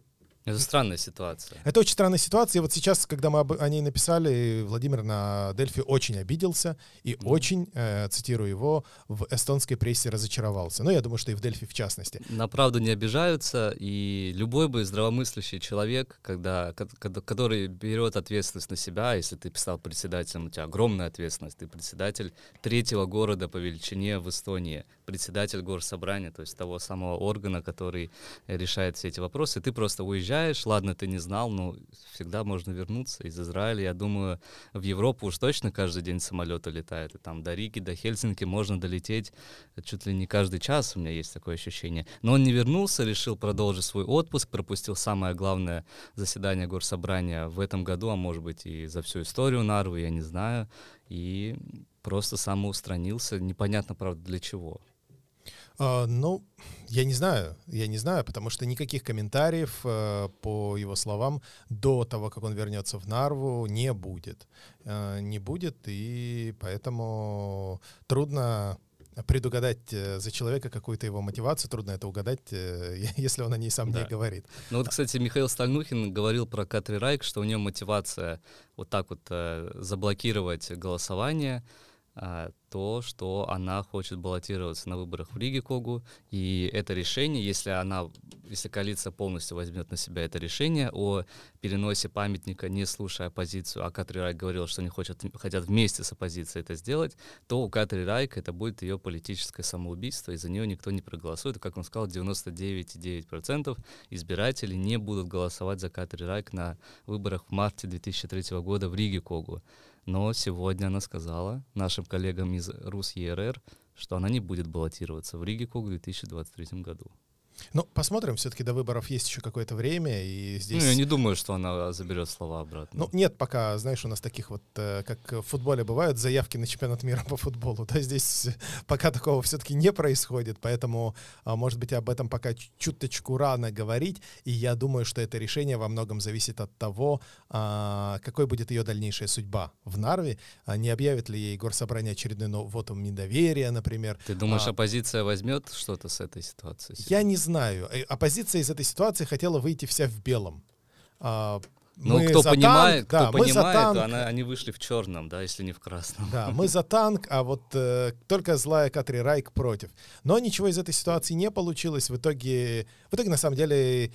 это 0.51 0.61
странная 0.61 0.97
ситуация. 0.97 1.59
Это 1.65 1.81
очень 1.81 1.93
странная 1.93 2.19
ситуация. 2.19 2.61
И 2.61 2.63
вот 2.63 2.73
сейчас, 2.73 3.07
когда 3.07 3.31
мы 3.31 3.41
об, 3.41 3.53
о 3.53 3.69
ней 3.69 3.81
написали, 3.81 4.63
Владимир 4.67 5.03
на 5.03 5.53
Дельфи 5.55 5.83
очень 5.87 6.19
обиделся 6.19 6.77
и 7.03 7.13
mm. 7.13 7.27
очень, 7.27 7.71
э, 7.75 8.09
цитирую 8.09 8.49
его, 8.49 8.85
в 9.09 9.27
эстонской 9.31 9.77
прессе 9.77 10.11
разочаровался. 10.11 10.85
Ну, 10.85 10.91
я 10.91 11.01
думаю, 11.01 11.19
что 11.19 11.33
и 11.33 11.35
в 11.35 11.41
Дельфи 11.41 11.67
в 11.67 11.75
частности. 11.75 12.21
На 12.29 12.49
правду 12.49 12.79
не 12.79 12.91
обижаются, 12.91 13.75
и 13.79 14.33
любой 14.35 14.69
бы 14.69 14.85
здравомыслящий 14.85 15.61
человек, 15.61 16.19
когда, 16.23 16.73
который 16.73 17.69
берет 17.69 18.17
ответственность 18.17 18.71
на 18.71 18.77
себя, 18.77 19.15
если 19.15 19.37
ты 19.37 19.51
писал 19.51 19.79
председателем, 19.79 20.47
у 20.47 20.51
тебя 20.51 20.65
огромная 20.65 21.07
ответственность, 21.07 21.59
ты 21.59 21.67
председатель 21.67 22.33
третьего 22.63 23.07
города 23.07 23.49
по 23.49 23.57
величине 23.57 24.19
в 24.19 24.29
Эстонии, 24.29 24.85
председатель 25.07 25.61
горсобрания, 25.63 26.31
то 26.31 26.43
есть 26.43 26.57
того 26.57 26.79
самого 26.79 27.17
органа, 27.17 27.63
который 27.63 28.11
решает 28.47 28.97
все 28.97 29.09
эти 29.09 29.21
вопросы, 29.21 29.61
ты 29.61 29.73
просто 29.73 30.05
уезжаешь 30.05 30.40
уезжаешь, 30.41 30.67
ладно, 30.67 30.95
ты 30.95 31.07
не 31.07 31.19
знал, 31.19 31.51
но 31.51 31.77
всегда 32.13 32.45
можно 32.45 32.73
вернуться 32.73 33.27
из 33.27 33.39
Израиля. 33.39 33.83
Я 33.83 33.95
думаю, 33.95 34.41
в 34.73 34.83
Европу 34.83 35.27
уж 35.27 35.39
точно 35.39 35.71
каждый 35.71 36.03
день 36.03 36.21
самолеты 36.21 36.71
летают. 36.71 37.15
И 37.15 37.19
там 37.19 37.43
до 37.43 37.55
Риги, 37.55 37.81
до 37.81 37.95
Хельсинки 37.95 38.45
можно 38.45 38.81
долететь 38.81 39.33
чуть 39.83 40.07
ли 40.07 40.15
не 40.15 40.27
каждый 40.27 40.61
час, 40.61 40.97
у 40.97 41.01
меня 41.01 41.11
есть 41.11 41.33
такое 41.33 41.55
ощущение. 41.55 42.07
Но 42.23 42.33
он 42.33 42.43
не 42.43 42.53
вернулся, 42.53 43.05
решил 43.05 43.37
продолжить 43.37 43.85
свой 43.85 44.05
отпуск, 44.05 44.49
пропустил 44.49 44.97
самое 44.97 45.35
главное 45.35 45.85
заседание 46.15 46.67
горсобрания 46.67 47.49
в 47.49 47.61
этом 47.61 47.85
году, 47.85 48.09
а 48.09 48.17
может 48.17 48.43
быть 48.43 48.67
и 48.67 48.87
за 48.87 49.03
всю 49.03 49.23
историю 49.23 49.63
Нарвы, 49.63 50.01
я 50.01 50.11
не 50.11 50.23
знаю. 50.23 50.69
И 51.09 51.57
просто 52.03 52.37
самоустранился, 52.37 53.41
непонятно, 53.41 53.95
правда, 53.95 54.23
для 54.25 54.39
чего. 54.39 54.81
А, 55.81 56.07
ну, 56.07 56.45
я 56.89 57.05
не 57.05 57.15
знаю, 57.15 57.57
я 57.67 57.87
не 57.87 57.97
знаю, 57.97 58.23
потому 58.23 58.51
что 58.51 58.67
никаких 58.67 59.03
комментариев, 59.03 59.81
э, 59.85 60.29
по 60.43 60.77
его 60.77 60.95
словам, 60.95 61.41
до 61.71 62.05
того, 62.05 62.29
как 62.29 62.45
он 62.45 62.53
вернется 62.53 62.99
в 62.99 63.09
Нарву, 63.09 63.67
не 63.67 63.95
будет. 63.95 64.47
Э, 64.85 65.21
не 65.21 65.39
будет, 65.39 65.77
и 65.87 66.55
поэтому 66.61 67.81
трудно 68.07 68.77
предугадать 69.27 69.93
э, 69.93 70.21
за 70.21 70.31
человека 70.31 70.69
какую-то 70.69 71.07
его 71.07 71.23
мотивацию, 71.23 71.71
трудно 71.71 71.93
это 71.93 72.07
угадать, 72.07 72.53
если 73.17 73.43
он 73.43 73.55
о 73.55 73.57
ней 73.57 73.71
сам 73.71 73.91
да. 73.91 74.03
не 74.03 74.07
говорит. 74.07 74.45
Ну 74.71 74.79
вот, 74.79 74.91
кстати, 74.91 75.17
Михаил 75.17 75.49
Стальнухин 75.49 76.13
говорил 76.13 76.47
про 76.47 76.67
Катри 76.67 76.99
Райк, 76.99 77.23
что 77.23 77.41
у 77.41 77.45
него 77.45 77.61
мотивация 77.61 78.43
вот 78.77 78.91
так 78.91 79.09
вот 79.09 79.21
заблокировать 79.83 80.71
голосование— 80.73 81.65
то, 82.71 83.03
что 83.03 83.47
она 83.51 83.83
хочет 83.83 84.19
баллотироваться 84.19 84.89
на 84.89 84.97
выборах 84.97 85.33
в 85.33 85.37
Риге 85.39 85.61
Когу, 85.63 86.03
и 86.31 86.71
это 86.73 86.95
решение, 86.95 87.45
если 87.45 87.71
она, 87.71 88.09
если 88.45 88.69
коалиция 88.69 89.11
полностью 89.11 89.57
возьмет 89.57 89.91
на 89.91 89.97
себя 89.97 90.23
это 90.23 90.39
решение 90.39 90.91
о 90.93 91.25
переносе 91.61 92.09
памятника, 92.09 92.69
не 92.69 92.87
слушая 92.87 93.29
оппозицию, 93.29 93.85
а 93.85 93.91
Катри 93.91 94.21
Райк 94.21 94.37
говорил, 94.37 94.67
что 94.67 94.83
они 94.83 94.91
хотят, 94.91 95.21
хотят 95.35 95.65
вместе 95.65 96.05
с 96.05 96.13
оппозицией 96.13 96.63
это 96.63 96.75
сделать, 96.75 97.17
то 97.49 97.61
у 97.61 97.69
Катри 97.69 98.05
Райк 98.05 98.37
это 98.37 98.53
будет 98.53 98.83
ее 98.83 98.99
политическое 98.99 99.63
самоубийство, 99.63 100.33
и 100.33 100.37
за 100.37 100.49
нее 100.49 100.67
никто 100.67 100.91
не 100.91 101.03
проголосует. 101.03 101.59
Как 101.59 101.77
он 101.77 101.85
сказал, 101.85 102.07
99,9% 102.07 103.77
избирателей 104.11 104.77
не 104.77 104.97
будут 104.99 105.27
голосовать 105.27 105.81
за 105.81 105.91
Катри 105.91 106.25
Райк 106.25 106.53
на 106.53 106.79
выборах 107.07 107.47
в 107.49 107.51
марте 107.51 107.89
2003 107.89 108.61
года 108.61 108.89
в 108.89 108.95
Риге 108.95 109.21
Когу. 109.21 109.63
Но 110.11 110.33
сегодня 110.33 110.89
она 110.89 110.99
сказала 110.99 111.65
нашим 111.75 112.05
коллегам 112.05 112.53
из 112.53 112.69
РУС-ЕРР, 112.69 113.63
что 113.95 114.17
она 114.17 114.29
не 114.29 114.41
будет 114.41 114.67
баллотироваться 114.67 115.39
в 115.39 115.45
Риге 115.45 115.69
в 115.73 115.87
2023 115.87 116.83
году. 116.83 117.13
Ну, 117.73 117.85
посмотрим, 117.95 118.37
все-таки 118.37 118.63
до 118.63 118.75
выборов 118.75 119.11
есть 119.11 119.29
еще 119.29 119.41
какое-то 119.41 119.75
время, 119.75 120.23
и 120.25 120.59
здесь... 120.59 120.83
Ну, 120.83 120.89
я 120.89 120.95
не 120.95 121.05
думаю, 121.05 121.37
что 121.37 121.55
она 121.55 121.93
заберет 121.93 122.29
слова 122.29 122.61
обратно. 122.61 123.01
Ну, 123.01 123.09
нет 123.13 123.37
пока, 123.37 123.79
знаешь, 123.79 124.05
у 124.05 124.09
нас 124.09 124.21
таких 124.21 124.51
вот, 124.51 124.63
э, 124.77 125.03
как 125.05 125.33
в 125.33 125.43
футболе 125.43 125.85
бывают, 125.85 126.19
заявки 126.19 126.57
на 126.57 126.67
чемпионат 126.67 127.03
мира 127.03 127.25
по 127.29 127.37
футболу, 127.37 127.87
да, 127.87 128.01
здесь 128.01 128.49
пока 128.87 129.11
такого 129.11 129.43
все-таки 129.43 129.75
не 129.75 129.93
происходит, 129.93 130.59
поэтому, 130.61 131.15
а, 131.45 131.57
может 131.57 131.79
быть, 131.79 131.93
об 131.93 132.11
этом 132.11 132.29
пока 132.29 132.55
чуточку 132.79 133.37
рано 133.37 133.71
говорить, 133.71 134.23
и 134.45 134.51
я 134.51 134.75
думаю, 134.75 135.05
что 135.05 135.21
это 135.21 135.39
решение 135.39 135.77
во 135.77 135.89
многом 135.89 136.21
зависит 136.21 136.61
от 136.61 136.77
того, 136.77 137.21
а, 137.49 138.19
какой 138.25 138.47
будет 138.47 138.71
ее 138.71 138.83
дальнейшая 138.83 139.29
судьба 139.29 139.73
в 139.85 139.99
Нарве, 139.99 140.39
а 140.65 140.77
не 140.77 140.91
объявит 140.91 141.29
ли 141.29 141.39
ей 141.39 141.57
горсобрание 141.57 142.13
очередной 142.13 142.51
вотом 142.51 143.03
недоверия, 143.03 143.71
например. 143.71 144.19
Ты 144.27 144.35
думаешь, 144.35 144.67
оппозиция 144.67 145.25
возьмет 145.25 145.71
что-то 145.73 146.09
с 146.09 146.21
этой 146.21 146.43
ситуации? 146.43 146.95
Я 147.09 147.23
не 147.23 147.37
знаю 147.37 147.50
знаю. 147.51 147.89
Э, 147.91 148.03
оппозиция 148.03 148.61
из 148.61 148.71
этой 148.71 148.85
ситуации 148.85 149.25
хотела 149.25 149.59
выйти 149.59 149.87
вся 149.87 150.07
в 150.07 150.21
белом. 150.23 150.63
А, 151.19 151.61
ну, 151.97 152.25
кто 152.29 152.43
понимает, 152.43 153.09
танк, 153.09 153.31
кто 153.31 153.39
да, 153.39 153.45
понимает, 153.45 153.77
танк. 153.77 153.99
то 153.99 154.05
она, 154.05 154.27
они 154.27 154.43
вышли 154.43 154.71
в 154.71 154.79
черном, 154.79 155.29
да, 155.29 155.43
если 155.43 155.65
не 155.65 155.73
в 155.73 155.81
красном. 155.81 156.31
Да, 156.31 156.51
мы 156.51 156.69
за 156.69 156.83
танк, 156.83 157.27
а 157.29 157.43
вот 157.43 157.63
э, 157.75 158.13
только 158.27 158.57
злая 158.57 158.89
Катри 158.89 159.21
Райк 159.21 159.53
против. 159.53 159.91
Но 160.25 160.39
ничего 160.39 160.69
из 160.69 160.79
этой 160.79 160.95
ситуации 160.95 161.35
не 161.35 161.51
получилось. 161.51 162.09
В 162.09 162.17
итоге, 162.17 162.87
в 163.11 163.15
итоге 163.15 163.29
на 163.29 163.37
самом 163.37 163.57
деле, 163.57 164.13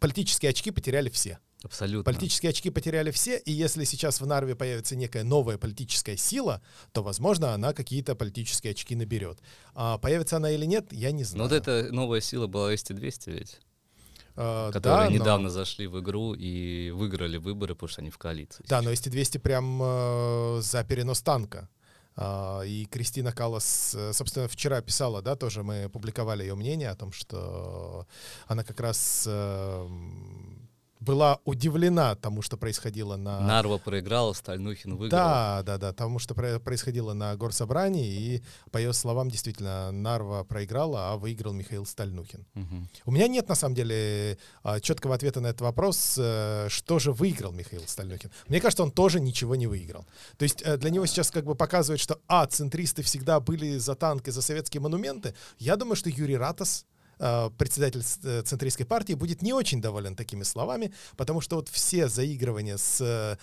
политические 0.00 0.50
очки 0.50 0.70
потеряли 0.70 1.10
все. 1.10 1.38
Абсолютно. 1.64 2.12
Политические 2.12 2.50
очки 2.50 2.70
потеряли 2.70 3.10
все, 3.10 3.38
и 3.38 3.52
если 3.52 3.84
сейчас 3.84 4.20
в 4.20 4.26
Нарве 4.26 4.54
появится 4.54 4.96
некая 4.96 5.24
новая 5.24 5.58
политическая 5.58 6.16
сила, 6.16 6.60
то, 6.92 7.02
возможно, 7.02 7.54
она 7.54 7.72
какие-то 7.72 8.14
политические 8.14 8.72
очки 8.72 8.94
наберет. 8.94 9.38
А 9.74 9.98
появится 9.98 10.36
она 10.36 10.50
или 10.50 10.64
нет, 10.66 10.92
я 10.92 11.12
не 11.12 11.24
знаю. 11.24 11.38
Но 11.38 11.44
вот 11.44 11.52
эта 11.52 11.92
новая 11.92 12.20
сила 12.20 12.46
была 12.46 12.74
ST-200 12.74 13.32
ведь? 13.32 13.60
Uh, 14.34 14.72
которые 14.72 15.08
да, 15.08 15.14
недавно 15.14 15.48
но... 15.48 15.50
зашли 15.50 15.86
в 15.86 16.00
игру 16.00 16.32
и 16.32 16.90
выиграли 16.90 17.36
выборы, 17.36 17.74
потому 17.74 17.88
что 17.90 18.00
они 18.00 18.08
в 18.08 18.16
коалиции. 18.16 18.64
Да, 18.66 18.80
но 18.80 18.90
ST-200 18.90 19.38
прям 19.40 19.78
э, 19.82 20.60
за 20.62 20.84
перенос 20.84 21.20
танка. 21.20 21.68
А, 22.14 22.62
и 22.62 22.84
Кристина 22.86 23.32
Калас, 23.32 23.94
э, 23.94 24.12
собственно, 24.12 24.48
вчера 24.48 24.80
писала, 24.80 25.22
да, 25.22 25.36
тоже 25.36 25.62
мы 25.62 25.88
публиковали 25.88 26.42
ее 26.42 26.54
мнение 26.54 26.90
о 26.90 26.94
том, 26.94 27.12
что 27.12 28.06
она 28.46 28.64
как 28.64 28.80
раз 28.80 29.24
эм, 29.26 30.61
была 31.02 31.38
удивлена 31.44 32.14
тому, 32.14 32.42
что 32.42 32.56
происходило 32.56 33.16
на... 33.16 33.40
Нарва 33.40 33.78
проиграла, 33.78 34.32
Стальнухин 34.32 34.96
выиграл. 34.96 35.10
Да, 35.10 35.62
да, 35.64 35.78
да, 35.78 35.92
тому, 35.92 36.18
что 36.18 36.34
происходило 36.34 37.12
на 37.12 37.36
горсобрании, 37.36 38.06
и 38.06 38.42
по 38.70 38.78
ее 38.78 38.92
словам, 38.92 39.28
действительно, 39.28 39.90
Нарва 39.90 40.44
проиграла, 40.44 41.12
а 41.12 41.16
выиграл 41.16 41.52
Михаил 41.52 41.84
Стальнухин. 41.84 42.46
Угу. 42.54 42.88
У 43.06 43.10
меня 43.10 43.28
нет, 43.28 43.48
на 43.48 43.54
самом 43.54 43.74
деле, 43.74 44.38
а, 44.62 44.80
четкого 44.80 45.14
ответа 45.14 45.40
на 45.40 45.48
этот 45.48 45.62
вопрос, 45.62 46.16
э, 46.18 46.68
что 46.68 46.98
же 46.98 47.12
выиграл 47.12 47.52
Михаил 47.52 47.82
Стальнухин. 47.86 48.30
Мне 48.48 48.60
кажется, 48.60 48.82
он 48.82 48.92
тоже 48.92 49.20
ничего 49.20 49.56
не 49.56 49.66
выиграл. 49.66 50.06
То 50.36 50.44
есть 50.44 50.62
э, 50.62 50.76
для 50.76 50.90
него 50.90 51.06
сейчас 51.06 51.30
как 51.30 51.44
бы 51.44 51.54
показывает, 51.54 52.00
что, 52.00 52.20
а, 52.28 52.46
центристы 52.46 53.02
всегда 53.02 53.40
были 53.40 53.76
за 53.78 53.94
танки, 53.94 54.30
за 54.30 54.42
советские 54.42 54.80
монументы. 54.80 55.34
Я 55.58 55.76
думаю, 55.76 55.96
что 55.96 56.10
Юрий 56.10 56.36
Ратас 56.36 56.84
Э, 56.84 56.91
председатель 57.56 58.02
э, 58.24 58.42
центристской 58.42 58.84
партии 58.84 59.14
будет 59.14 59.42
не 59.42 59.52
очень 59.52 59.80
доволен 59.80 60.16
такими 60.16 60.42
словами, 60.42 60.92
потому 61.16 61.40
что 61.40 61.56
вот 61.56 61.68
все 61.68 62.08
заигрывания 62.08 62.76
с 62.76 63.00
э, 63.00 63.36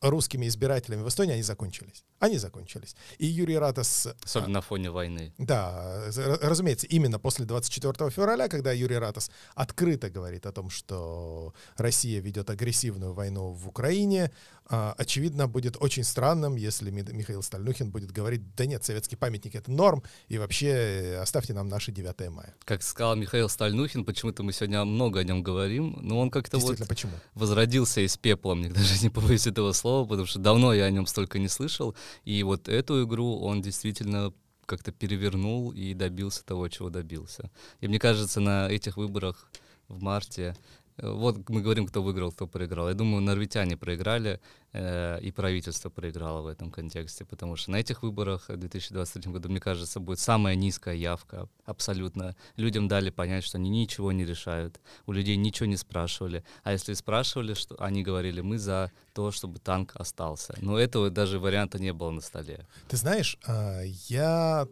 русскими 0.00 0.46
избирателями 0.48 1.02
в 1.02 1.08
Эстонии, 1.08 1.34
они 1.34 1.42
закончились. 1.42 2.04
Они 2.20 2.36
закончились. 2.38 2.94
И 3.18 3.26
Юрий 3.26 3.58
Ратас... 3.58 4.06
Особенно 4.22 4.52
на 4.52 4.60
фоне 4.60 4.90
войны. 4.90 5.32
Да, 5.38 6.04
разумеется, 6.42 6.86
именно 6.86 7.18
после 7.18 7.46
24 7.46 8.10
февраля, 8.10 8.48
когда 8.48 8.72
Юрий 8.72 8.98
Ратас 8.98 9.30
открыто 9.54 10.10
говорит 10.10 10.44
о 10.44 10.52
том, 10.52 10.68
что 10.68 11.54
Россия 11.76 12.20
ведет 12.20 12.50
агрессивную 12.50 13.14
войну 13.14 13.52
в 13.52 13.66
Украине, 13.66 14.30
а, 14.72 14.94
очевидно, 14.96 15.48
будет 15.48 15.76
очень 15.80 16.04
странным, 16.04 16.54
если 16.54 16.90
Михаил 16.90 17.42
Стальнухин 17.42 17.90
будет 17.90 18.12
говорить, 18.12 18.54
да 18.54 18.66
нет, 18.66 18.84
советский 18.84 19.16
памятник— 19.16 19.54
это 19.56 19.68
норм, 19.72 20.04
и 20.28 20.38
вообще 20.38 20.68
э, 20.68 21.16
оставьте 21.16 21.54
нам 21.54 21.66
наше 21.68 21.90
9 21.90 22.30
мая. 22.30 22.54
Как 22.64 22.84
сказал 22.84 23.16
Михаил 23.16 23.48
Стальнухин, 23.48 24.04
почему-то 24.04 24.44
мы 24.44 24.52
сегодня 24.52 24.84
много 24.84 25.18
о 25.18 25.24
нем 25.24 25.42
говорим, 25.42 25.98
но 26.00 26.20
он 26.20 26.30
как-то 26.30 26.58
вот 26.58 26.78
почему? 26.86 27.12
возродился 27.34 28.00
из 28.00 28.16
пепла, 28.16 28.54
мне 28.54 28.68
даже 28.68 29.02
не 29.02 29.08
побоюсь 29.10 29.48
этого 29.48 29.72
слова, 29.72 30.06
потому 30.06 30.26
что 30.26 30.38
давно 30.38 30.72
я 30.72 30.84
о 30.84 30.90
нем 30.90 31.06
столько 31.06 31.40
не 31.40 31.48
слышал, 31.48 31.96
и 32.24 32.42
вот 32.42 32.68
эту 32.68 33.04
игру 33.04 33.38
он 33.40 33.62
действительно 33.62 34.32
как-то 34.66 34.92
перевернул 34.92 35.72
и 35.72 35.94
добился 35.94 36.44
того, 36.44 36.68
чего 36.68 36.90
добился. 36.90 37.50
И 37.80 37.88
мне 37.88 37.98
кажется, 37.98 38.40
на 38.40 38.68
этих 38.68 38.96
выборах 38.96 39.50
в 39.88 40.00
марте 40.00 40.56
вот 41.02 41.48
мы 41.48 41.62
говорим, 41.62 41.86
кто 41.86 42.02
выиграл, 42.02 42.32
кто 42.32 42.46
проиграл. 42.46 42.88
Я 42.88 42.94
думаю, 42.94 43.22
норвитяне 43.22 43.76
проиграли, 43.76 44.40
э, 44.72 45.20
и 45.20 45.30
правительство 45.30 45.90
проиграло 45.90 46.42
в 46.42 46.46
этом 46.46 46.70
контексте, 46.70 47.24
потому 47.24 47.56
что 47.56 47.70
на 47.70 47.76
этих 47.76 48.02
выборах 48.02 48.48
в 48.48 48.56
2023 48.56 49.32
году, 49.32 49.48
мне 49.48 49.60
кажется, 49.60 50.00
будет 50.00 50.18
самая 50.18 50.54
низкая 50.54 50.94
явка 50.94 51.48
абсолютно. 51.64 52.36
Людям 52.56 52.88
дали 52.88 53.10
понять, 53.10 53.44
что 53.44 53.58
они 53.58 53.70
ничего 53.70 54.12
не 54.12 54.24
решают, 54.24 54.80
у 55.06 55.12
людей 55.12 55.36
ничего 55.36 55.66
не 55.66 55.76
спрашивали. 55.76 56.44
А 56.62 56.72
если 56.72 56.94
спрашивали, 56.94 57.54
что 57.54 57.76
они 57.78 58.02
говорили, 58.02 58.40
мы 58.40 58.58
за 58.58 58.90
то, 59.12 59.30
чтобы 59.30 59.58
танк 59.58 59.92
остался. 59.94 60.54
Но 60.60 60.78
этого 60.78 61.10
даже 61.10 61.38
варианта 61.38 61.78
не 61.78 61.92
было 61.92 62.10
на 62.10 62.20
столе. 62.20 62.66
Ты 62.88 62.96
знаешь, 62.96 63.38
а, 63.46 63.82
я 64.08 64.66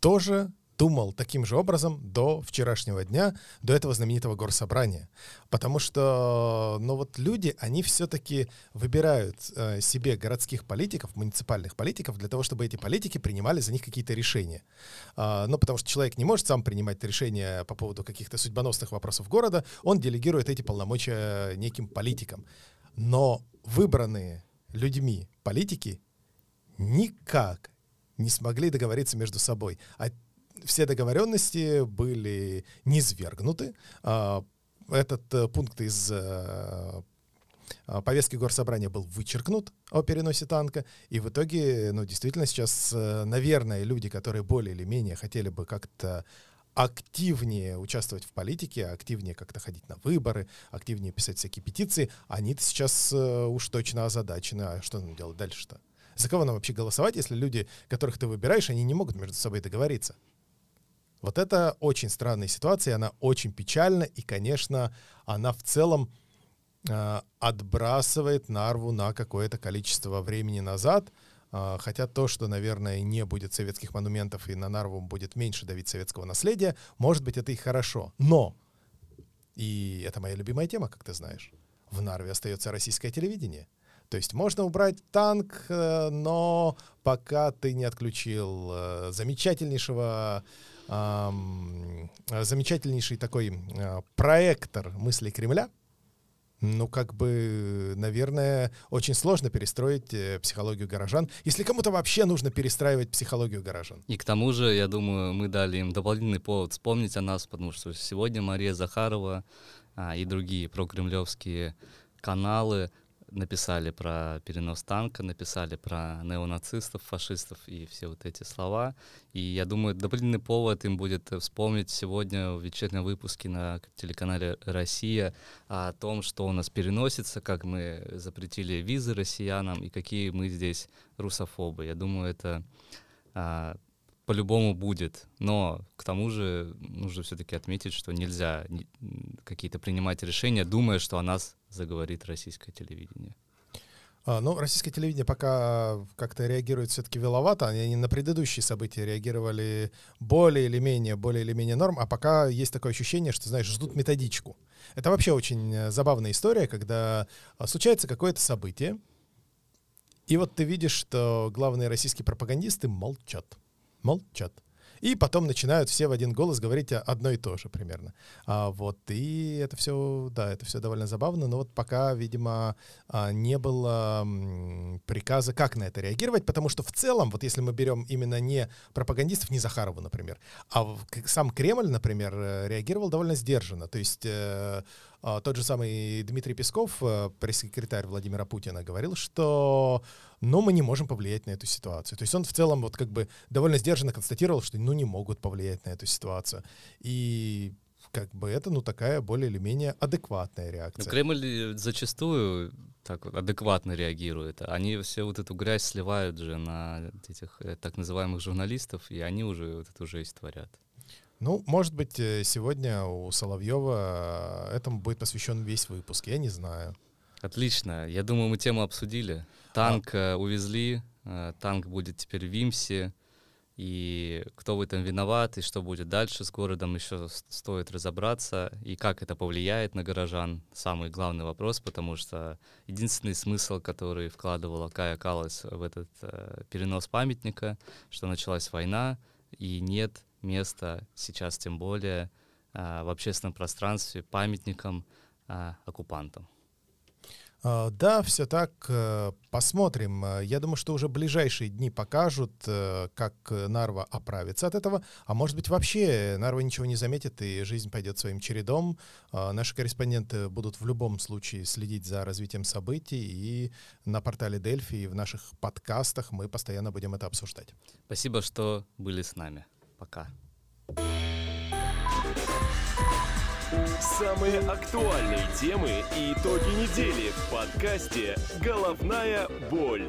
тоже 0.00 0.50
думал 0.82 1.12
таким 1.12 1.46
же 1.46 1.56
образом 1.56 2.00
до 2.02 2.40
вчерашнего 2.40 3.04
дня, 3.04 3.34
до 3.62 3.72
этого 3.72 3.94
знаменитого 3.94 4.34
горсобрания. 4.34 5.08
Потому 5.48 5.78
что, 5.78 6.78
ну 6.80 6.96
вот 6.96 7.18
люди, 7.18 7.54
они 7.60 7.82
все-таки 7.82 8.48
выбирают 8.74 9.36
э, 9.54 9.80
себе 9.80 10.16
городских 10.16 10.64
политиков, 10.64 11.14
муниципальных 11.14 11.76
политиков, 11.76 12.18
для 12.18 12.28
того, 12.28 12.42
чтобы 12.42 12.66
эти 12.66 12.74
политики 12.74 13.18
принимали 13.18 13.60
за 13.60 13.70
них 13.72 13.82
какие-то 13.84 14.14
решения. 14.14 14.64
Э, 15.16 15.46
ну, 15.46 15.56
потому 15.56 15.78
что 15.78 15.88
человек 15.88 16.18
не 16.18 16.24
может 16.24 16.48
сам 16.48 16.64
принимать 16.64 17.04
решения 17.04 17.62
по 17.64 17.76
поводу 17.76 18.02
каких-то 18.02 18.36
судьбоносных 18.36 18.90
вопросов 18.90 19.28
города, 19.28 19.64
он 19.84 20.00
делегирует 20.00 20.48
эти 20.48 20.62
полномочия 20.62 21.54
неким 21.54 21.86
политикам. 21.86 22.44
Но 22.96 23.40
выбранные 23.64 24.42
людьми 24.72 25.28
политики 25.44 26.00
никак 26.76 27.70
не 28.18 28.30
смогли 28.30 28.70
договориться 28.70 29.16
между 29.16 29.38
собой. 29.38 29.78
А 29.96 30.10
все 30.64 30.86
договоренности 30.86 31.84
были 31.84 32.64
низвергнуты. 32.84 33.74
А, 34.02 34.44
этот 34.88 35.32
э, 35.34 35.48
пункт 35.48 35.80
из 35.80 36.10
э, 36.10 37.02
а, 37.86 38.00
повестки 38.02 38.36
горсобрания 38.36 38.88
был 38.88 39.02
вычеркнут 39.02 39.72
о 39.90 40.02
переносе 40.02 40.46
танка, 40.46 40.84
и 41.08 41.20
в 41.20 41.28
итоге, 41.28 41.90
ну, 41.92 42.04
действительно, 42.04 42.46
сейчас, 42.46 42.92
э, 42.94 43.24
наверное, 43.24 43.84
люди, 43.84 44.08
которые 44.08 44.42
более 44.42 44.74
или 44.74 44.84
менее 44.84 45.16
хотели 45.16 45.48
бы 45.48 45.64
как-то 45.64 46.24
активнее 46.74 47.78
участвовать 47.78 48.24
в 48.24 48.32
политике, 48.32 48.86
активнее 48.86 49.34
как-то 49.34 49.60
ходить 49.60 49.86
на 49.88 49.96
выборы, 50.04 50.48
активнее 50.70 51.12
писать 51.12 51.36
всякие 51.36 51.62
петиции, 51.62 52.10
они-то 52.28 52.62
сейчас 52.62 53.12
уж 53.12 53.68
точно 53.68 54.06
озадачены. 54.06 54.62
А 54.62 54.82
что 54.82 54.98
нам 54.98 55.14
делать 55.14 55.36
дальше-то? 55.36 55.82
За 56.16 56.30
кого 56.30 56.44
нам 56.44 56.54
вообще 56.54 56.72
голосовать, 56.72 57.16
если 57.16 57.34
люди, 57.34 57.68
которых 57.88 58.16
ты 58.16 58.26
выбираешь, 58.26 58.70
они 58.70 58.84
не 58.84 58.94
могут 58.94 59.16
между 59.16 59.34
собой 59.34 59.60
договориться? 59.60 60.16
Вот 61.22 61.38
это 61.38 61.76
очень 61.78 62.08
странная 62.08 62.48
ситуация, 62.48 62.96
она 62.96 63.12
очень 63.20 63.52
печальна, 63.52 64.02
и, 64.02 64.22
конечно, 64.22 64.94
она 65.24 65.52
в 65.52 65.62
целом 65.62 66.12
э, 66.88 67.20
отбрасывает 67.38 68.48
Нарву 68.48 68.90
на 68.90 69.14
какое-то 69.14 69.56
количество 69.56 70.20
времени 70.20 70.58
назад, 70.58 71.12
э, 71.52 71.76
хотя 71.78 72.08
то, 72.08 72.26
что, 72.26 72.48
наверное, 72.48 73.00
не 73.02 73.24
будет 73.24 73.54
советских 73.54 73.94
монументов 73.94 74.48
и 74.48 74.56
на 74.56 74.68
Нарву 74.68 75.00
будет 75.00 75.36
меньше 75.36 75.64
давить 75.64 75.88
советского 75.88 76.24
наследия, 76.24 76.76
может 76.98 77.22
быть, 77.22 77.36
это 77.36 77.52
и 77.52 77.56
хорошо. 77.56 78.12
Но, 78.18 78.56
и 79.54 80.04
это 80.06 80.18
моя 80.18 80.34
любимая 80.34 80.66
тема, 80.66 80.88
как 80.88 81.04
ты 81.04 81.14
знаешь, 81.14 81.52
в 81.92 82.02
Нарве 82.02 82.32
остается 82.32 82.72
российское 82.72 83.12
телевидение. 83.12 83.68
То 84.08 84.16
есть 84.16 84.34
можно 84.34 84.64
убрать 84.64 84.96
танк, 85.12 85.66
э, 85.68 86.10
но 86.10 86.76
пока 87.04 87.52
ты 87.52 87.74
не 87.74 87.84
отключил 87.84 88.70
э, 88.72 89.10
замечательнейшего 89.12 90.44
замечательнейший 92.42 93.16
такой 93.16 93.58
а, 93.78 94.02
проектор 94.16 94.90
мыслей 94.90 95.30
Кремля, 95.30 95.68
ну, 96.62 96.86
как 96.86 97.12
бы, 97.12 97.94
наверное, 97.96 98.70
очень 98.90 99.14
сложно 99.14 99.50
перестроить 99.50 100.14
э, 100.14 100.38
психологию 100.40 100.86
горожан, 100.86 101.28
если 101.44 101.64
кому-то 101.64 101.90
вообще 101.90 102.24
нужно 102.24 102.52
перестраивать 102.52 103.10
психологию 103.10 103.64
горожан. 103.64 104.04
И 104.06 104.16
к 104.16 104.24
тому 104.24 104.52
же, 104.52 104.72
я 104.72 104.86
думаю, 104.86 105.34
мы 105.34 105.48
дали 105.48 105.78
им 105.78 105.92
дополнительный 105.92 106.38
повод 106.38 106.72
вспомнить 106.72 107.16
о 107.16 107.20
нас, 107.20 107.48
потому 107.48 107.72
что 107.72 107.92
сегодня 107.92 108.42
Мария 108.42 108.74
Захарова 108.74 109.44
а, 109.96 110.16
и 110.16 110.24
другие 110.24 110.68
прокремлевские 110.68 111.74
каналы 112.20 112.92
написали 113.32 113.90
про 113.90 114.40
перенос 114.44 114.82
танка, 114.82 115.22
написали 115.22 115.76
про 115.76 116.22
неонацистов, 116.24 117.02
фашистов 117.02 117.58
и 117.66 117.86
все 117.86 118.08
вот 118.08 118.24
эти 118.24 118.42
слова. 118.44 118.94
И 119.32 119.40
я 119.40 119.64
думаю, 119.64 119.94
дополнительный 119.94 120.38
повод 120.38 120.84
им 120.84 120.96
будет 120.96 121.30
вспомнить 121.40 121.90
сегодня 121.90 122.52
в 122.52 122.62
вечернем 122.62 123.04
выпуске 123.04 123.48
на 123.48 123.80
телеканале 123.96 124.58
«Россия» 124.64 125.34
о 125.68 125.92
том, 125.92 126.22
что 126.22 126.46
у 126.46 126.52
нас 126.52 126.70
переносится, 126.70 127.40
как 127.40 127.64
мы 127.64 128.06
запретили 128.12 128.74
визы 128.74 129.14
россиянам 129.14 129.82
и 129.82 129.88
какие 129.88 130.30
мы 130.30 130.48
здесь 130.48 130.88
русофобы. 131.16 131.86
Я 131.86 131.94
думаю, 131.94 132.30
это 132.30 132.62
а, 133.34 133.76
по-любому 134.32 134.74
будет. 134.74 135.26
Но 135.38 135.84
к 135.96 136.04
тому 136.04 136.30
же 136.30 136.74
нужно 136.80 137.22
все-таки 137.22 137.54
отметить, 137.54 137.92
что 137.92 138.12
нельзя 138.12 138.64
какие-то 139.44 139.78
принимать 139.78 140.22
решения, 140.22 140.64
думая, 140.64 140.98
что 140.98 141.18
о 141.18 141.22
нас 141.22 141.54
заговорит 141.68 142.24
российское 142.24 142.72
телевидение. 142.72 143.34
А, 144.24 144.40
ну, 144.40 144.58
российское 144.58 144.90
телевидение 144.90 145.26
пока 145.26 145.98
как-то 146.16 146.46
реагирует 146.46 146.90
все-таки 146.90 147.18
веловато. 147.18 147.68
Они 147.68 147.94
на 147.94 148.08
предыдущие 148.08 148.62
события 148.62 149.04
реагировали 149.04 149.92
более 150.18 150.64
или 150.64 150.78
менее, 150.78 151.16
более 151.16 151.44
или 151.44 151.52
менее 151.52 151.76
норм, 151.76 151.98
а 151.98 152.06
пока 152.06 152.46
есть 152.46 152.72
такое 152.72 152.92
ощущение, 152.92 153.32
что, 153.32 153.50
знаешь, 153.50 153.66
ждут 153.66 153.94
методичку. 153.94 154.56
Это 154.94 155.10
вообще 155.10 155.32
очень 155.32 155.74
э, 155.74 155.90
забавная 155.90 156.30
история, 156.30 156.66
когда 156.66 157.26
а, 157.58 157.66
случается 157.66 158.08
какое-то 158.08 158.40
событие, 158.40 158.96
и 160.26 160.38
вот 160.38 160.54
ты 160.54 160.64
видишь, 160.64 160.92
что 160.92 161.50
главные 161.52 161.88
российские 161.88 162.24
пропагандисты 162.24 162.88
молчат 162.88 163.58
молчат. 164.02 164.52
И 165.02 165.16
потом 165.16 165.48
начинают 165.48 165.90
все 165.90 166.06
в 166.06 166.12
один 166.12 166.32
голос 166.32 166.60
говорить 166.60 166.92
одно 166.92 167.32
и 167.32 167.36
то 167.36 167.56
же 167.56 167.68
примерно. 167.68 168.14
А, 168.46 168.70
вот, 168.70 168.98
и 169.08 169.56
это 169.56 169.76
все, 169.76 170.28
да, 170.30 170.52
это 170.52 170.64
все 170.64 170.78
довольно 170.78 171.08
забавно, 171.08 171.48
но 171.48 171.56
вот 171.56 171.74
пока, 171.74 172.14
видимо, 172.14 172.76
а, 173.08 173.32
не 173.32 173.58
было 173.58 174.24
приказа, 175.06 175.52
как 175.52 175.74
на 175.76 175.84
это 175.84 176.00
реагировать, 176.00 176.46
потому 176.46 176.68
что 176.68 176.84
в 176.84 176.92
целом, 176.92 177.30
вот 177.30 177.42
если 177.42 177.60
мы 177.60 177.72
берем 177.72 178.04
именно 178.08 178.38
не 178.38 178.68
пропагандистов, 178.94 179.50
не 179.50 179.58
Захарову, 179.58 180.00
например, 180.00 180.38
а 180.70 180.96
сам 181.26 181.50
Кремль, 181.50 181.88
например, 181.88 182.32
э, 182.36 182.68
реагировал 182.68 183.10
довольно 183.10 183.34
сдержанно. 183.34 183.88
То 183.88 183.98
есть 183.98 184.24
э, 184.24 184.84
а, 185.22 185.40
тот 185.40 185.56
же 185.56 185.64
самый 185.64 186.22
Дмитрий 186.22 186.54
Песков, 186.54 186.98
э, 187.00 187.30
пресс-секретарь 187.40 188.06
Владимира 188.06 188.44
Путина, 188.44 188.84
говорил, 188.84 189.16
что 189.16 190.02
ну, 190.42 190.60
мы 190.60 190.72
не 190.72 190.82
можем 190.82 191.06
повлиять 191.06 191.46
на 191.46 191.52
эту 191.52 191.66
ситуацию. 191.66 192.18
То 192.18 192.24
есть 192.24 192.34
он 192.34 192.44
в 192.44 192.52
целом 192.52 192.82
вот 192.82 192.96
как 192.96 193.08
бы 193.08 193.28
довольно 193.48 193.78
сдержанно 193.78 194.12
констатировал, 194.12 194.60
что 194.60 194.76
ну 194.76 194.92
не 194.92 195.04
могут 195.04 195.38
повлиять 195.38 195.84
на 195.86 195.90
эту 195.90 196.04
ситуацию. 196.04 196.62
И 197.00 197.72
как 198.10 198.28
бы 198.34 198.50
это, 198.50 198.68
ну, 198.68 198.82
такая 198.82 199.20
более 199.20 199.48
или 199.48 199.58
менее 199.58 199.92
адекватная 200.00 200.70
реакция. 200.70 201.04
Ну, 201.04 201.10
Кремль 201.10 201.78
зачастую 201.78 202.72
так 203.04 203.24
вот 203.24 203.34
адекватно 203.34 203.92
реагирует. 203.92 204.62
Они 204.62 204.96
все 204.98 205.24
вот 205.24 205.38
эту 205.38 205.54
грязь 205.54 205.84
сливают 205.84 206.38
же 206.38 206.56
на 206.56 207.10
этих 207.28 207.56
э, 207.60 207.76
так 207.76 207.96
называемых 207.96 208.40
журналистов, 208.40 209.10
и 209.10 209.20
они 209.20 209.44
уже 209.44 209.76
вот 209.76 209.88
эту 209.88 210.06
жесть 210.06 210.36
творят. 210.36 210.70
Ну, 211.40 211.62
может 211.66 211.94
быть, 211.94 212.20
э, 212.20 212.44
сегодня 212.44 213.04
у 213.04 213.30
Соловьева 213.30 214.68
э, 214.70 214.76
этому 214.76 215.00
будет 215.00 215.18
посвящен 215.18 215.62
весь 215.62 215.88
выпуск, 215.88 216.26
я 216.26 216.38
не 216.38 216.48
знаю. 216.48 216.94
Отлично. 217.40 218.06
Я 218.08 218.22
думаю, 218.22 218.48
мы 218.48 218.56
тему 218.56 218.82
обсудили. 218.82 219.44
Танк 219.74 220.14
а. 220.14 220.36
увезли, 220.36 221.02
танк 221.60 221.86
будет 221.86 222.16
теперь 222.16 222.46
в 222.46 222.50
Вимсе, 222.50 223.12
и 223.76 224.44
кто 224.54 224.76
в 224.76 224.80
этом 224.82 225.02
виноват, 225.02 225.56
и 225.56 225.62
что 225.62 225.82
будет 225.82 226.08
дальше 226.08 226.44
с 226.44 226.50
городом, 226.50 226.94
еще 226.94 227.28
стоит 227.48 227.90
разобраться, 227.90 228.70
и 228.84 228.96
как 228.96 229.22
это 229.22 229.34
повлияет 229.34 229.94
на 229.94 230.04
горожан, 230.04 230.62
самый 230.72 231.08
главный 231.08 231.44
вопрос, 231.44 231.80
потому 231.80 232.16
что 232.16 232.58
единственный 232.86 233.34
смысл, 233.34 233.80
который 233.80 234.28
вкладывала 234.28 234.88
Кая 234.88 235.16
Калас 235.16 235.64
в 235.64 235.82
этот 235.82 236.08
э, 236.20 236.64
перенос 236.70 237.08
памятника, 237.08 237.78
что 238.10 238.26
началась 238.26 238.70
война, 238.72 239.18
и 239.58 239.80
нет 239.80 240.22
места 240.42 241.06
сейчас 241.14 241.56
тем 241.56 241.78
более 241.78 242.30
э, 242.74 243.02
в 243.02 243.08
общественном 243.08 243.54
пространстве 243.54 244.22
памятникам 244.22 245.06
э, 245.48 245.72
оккупантам. 245.86 246.46
А, 247.64 247.90
да, 247.90 248.22
все 248.22 248.46
так. 248.46 248.72
Э, 248.88 249.32
посмотрим. 249.50 250.24
Э, 250.24 250.44
я 250.44 250.58
думаю, 250.58 250.76
что 250.76 250.94
уже 250.94 251.08
ближайшие 251.08 251.70
дни 251.70 251.90
покажут, 251.90 252.52
э, 252.66 253.08
как 253.14 253.34
Нарва 253.50 254.04
оправится 254.10 254.66
от 254.66 254.74
этого. 254.74 255.04
А 255.26 255.34
может 255.34 255.56
быть, 255.56 255.68
вообще 255.68 256.36
Нарва 256.38 256.60
ничего 256.60 256.86
не 256.86 256.96
заметит, 256.96 257.40
и 257.40 257.62
жизнь 257.62 257.90
пойдет 257.90 258.18
своим 258.18 258.40
чередом. 258.40 258.98
Наши 259.32 259.74
корреспонденты 259.74 260.48
будут 260.48 260.80
в 260.80 260.86
любом 260.86 261.18
случае 261.18 261.64
следить 261.64 262.04
за 262.04 262.24
развитием 262.24 262.64
событий. 262.64 263.22
И 263.22 263.72
на 264.04 264.20
портале 264.20 264.58
Дельфи 264.58 264.96
и 264.96 265.06
в 265.06 265.14
наших 265.14 265.42
подкастах 265.60 266.32
мы 266.32 266.48
постоянно 266.48 266.90
будем 266.90 267.14
это 267.14 267.26
обсуждать. 267.26 267.74
Спасибо, 268.06 268.42
что 268.42 268.84
были 268.98 269.22
с 269.22 269.36
нами. 269.36 269.64
Пока. 269.98 270.28
Самые 274.00 274.58
актуальные 274.60 275.46
темы 275.58 276.04
и 276.16 276.32
итоги 276.32 276.68
недели 276.74 277.30
в 277.30 277.50
подкасте 277.50 278.36
«Головная 278.60 279.48
боль». 279.70 280.08